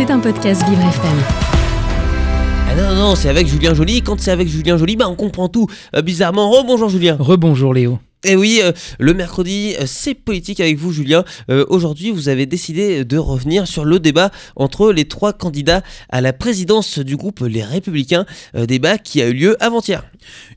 [0.00, 1.18] C'est un podcast Vivre FM.
[2.70, 4.00] Ah non, non, non, c'est avec Julien Joly.
[4.00, 5.66] Quand c'est avec Julien Joly, bah on comprend tout.
[5.94, 7.18] Euh, bizarrement, rebonjour Julien.
[7.20, 7.98] Rebonjour Léo.
[8.24, 11.24] Et oui, euh, le mercredi, euh, c'est politique avec vous, Julien.
[11.50, 16.20] Euh, Aujourd'hui, vous avez décidé de revenir sur le débat entre les trois candidats à
[16.20, 20.04] la présidence du groupe Les Républicains, euh, débat qui a eu lieu avant-hier.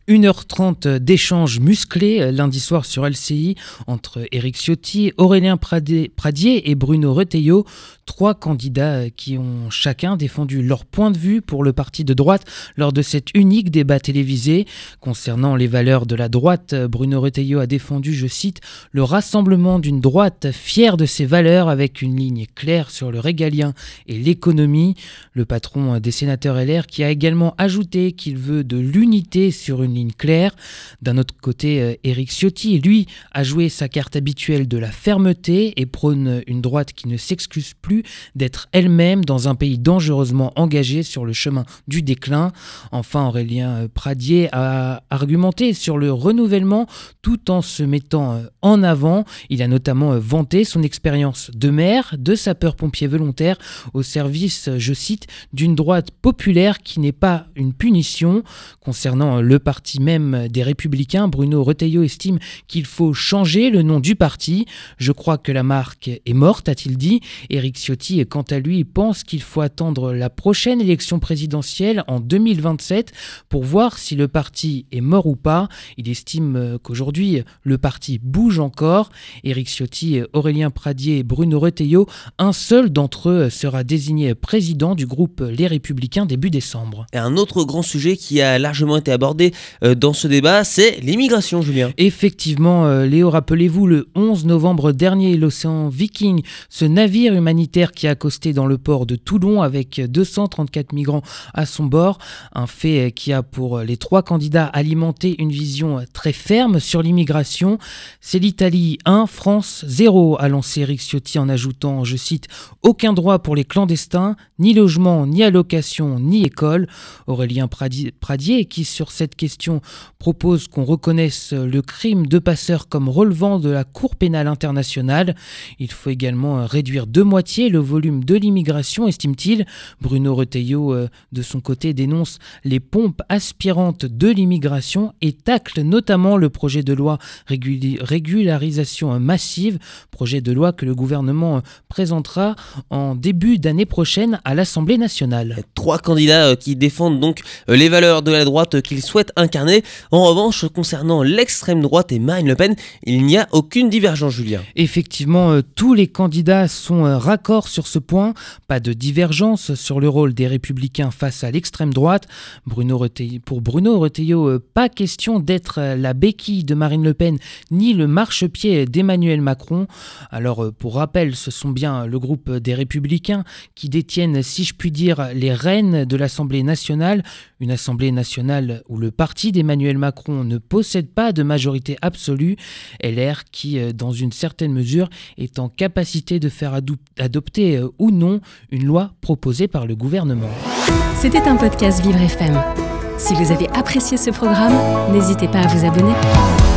[0.08, 3.56] 1h30 d'échanges musclés euh, lundi soir sur LCI
[3.88, 7.66] entre Éric Ciotti, Aurélien Pradier et Bruno Retailleau,
[8.06, 12.14] trois candidats euh, qui ont chacun défendu leur point de vue pour le parti de
[12.14, 12.46] droite
[12.76, 14.66] lors de cet unique débat télévisé.
[15.00, 19.80] Concernant les valeurs de la droite, euh, Bruno Retailleau a défendu, je cite, le rassemblement
[19.80, 23.74] d'une droite fière de ses valeurs avec une ligne claire sur le régalien
[24.08, 24.96] et l'économie.
[25.34, 29.94] Le patron des sénateurs LR qui a également ajouté qu'il veut de l'unité sur une
[29.94, 30.54] ligne claire.
[31.02, 35.80] D'un autre côté, euh, Éric Ciotti, lui, a joué sa carte habituelle de la fermeté
[35.80, 38.04] et prône une droite qui ne s'excuse plus
[38.36, 42.52] d'être elle-même dans un pays dangereusement engagé sur le chemin du déclin.
[42.92, 46.88] Enfin, Aurélien euh, Pradier a argumenté sur le renouvellement
[47.22, 49.24] tout en se mettant euh, en avant.
[49.50, 53.58] Il a notamment euh, vanté son expérience de maire, de sapeur-pompier volontaire
[53.94, 58.44] au service, euh, je cite, d'une droite populaire qui n'est pas une punition.
[58.80, 64.00] Concernant euh, le parti même des Républicains, Bruno Retailleau estime qu'il faut changer le nom
[64.00, 64.66] du parti.
[64.98, 67.20] Je crois que la marque est morte, a-t-il dit.
[67.50, 73.12] Éric Ciotti, quant à lui, pense qu'il faut attendre la prochaine élection présidentielle en 2027
[73.50, 75.68] pour voir si le parti est mort ou pas.
[75.98, 79.10] Il estime qu'aujourd'hui, le parti bouge encore.
[79.44, 85.06] Éric Ciotti, Aurélien Pradier et Bruno Retailleau, un seul d'entre eux sera désigné président du
[85.06, 87.06] groupe Les Républicains début décembre.
[87.14, 89.33] Un autre grand sujet qui a largement été abordé
[89.84, 91.92] euh, dans ce débat, c'est l'immigration, Julien.
[91.98, 98.12] Effectivement, euh, Léo, rappelez-vous, le 11 novembre dernier, l'océan Viking, ce navire humanitaire qui a
[98.12, 101.22] accosté dans le port de Toulon avec 234 migrants
[101.54, 102.18] à son bord,
[102.54, 107.02] un fait euh, qui a pour les trois candidats alimenté une vision très ferme sur
[107.02, 107.78] l'immigration.
[108.22, 112.48] C'est l'Italie 1, France 0, a lancé Eric Ciotti en ajoutant, je cite,
[112.82, 116.88] aucun droit pour les clandestins, ni logement, ni allocation, ni école.
[117.28, 119.82] Aurélien Pradi- Pradier, qui sur cette question
[120.20, 125.36] propose qu'on reconnaisse le crime de passeur comme relevant de la Cour pénale internationale.
[125.80, 129.66] Il faut également euh, réduire de moitié le volume de l'immigration, estime-t-il.
[130.02, 136.38] Bruno Retailleau, euh, de son côté, dénonce les pompes aspirantes de l'immigration et tacle notamment
[136.38, 137.18] le projet de loi
[137.48, 139.80] régularisation massive,
[140.12, 142.56] projet de loi que le gouvernement euh, présentera
[142.90, 145.64] en début d'année prochaine à l'Assemblée nationale.
[145.76, 149.13] Trois candidats euh, qui défendent donc euh, les valeurs de la droite euh, qu'ils souhaitent
[149.36, 149.84] incarner.
[150.12, 154.62] En revanche, concernant l'extrême droite et Marine Le Pen, il n'y a aucune divergence, Julien.
[154.76, 158.34] Effectivement, euh, tous les candidats sont euh, raccords sur ce point.
[158.68, 162.28] Pas de divergence sur le rôle des républicains face à l'extrême droite.
[162.66, 167.38] Bruno Retailleau- pour Bruno Retailleau, euh, pas question d'être la béquille de Marine Le Pen
[167.72, 169.88] ni le marchepied d'Emmanuel Macron.
[170.32, 173.44] Alors, pour rappel, ce sont bien le groupe des républicains
[173.76, 177.24] qui détiennent, si je puis dire, les rênes de l'Assemblée nationale.
[177.60, 182.56] Une Assemblée nationale où le parti d'Emmanuel Macron ne possède pas de majorité absolue.
[183.04, 186.74] LR qui, euh, dans une certaine mesure, est en capacité de faire
[187.18, 188.42] adopter euh, ou non
[188.72, 190.50] une loi proposée par le gouvernement.
[191.16, 192.60] C'était un podcast Vivre FM.
[193.18, 194.74] Si vous avez apprécié ce programme,
[195.14, 196.73] n'hésitez pas à vous abonner.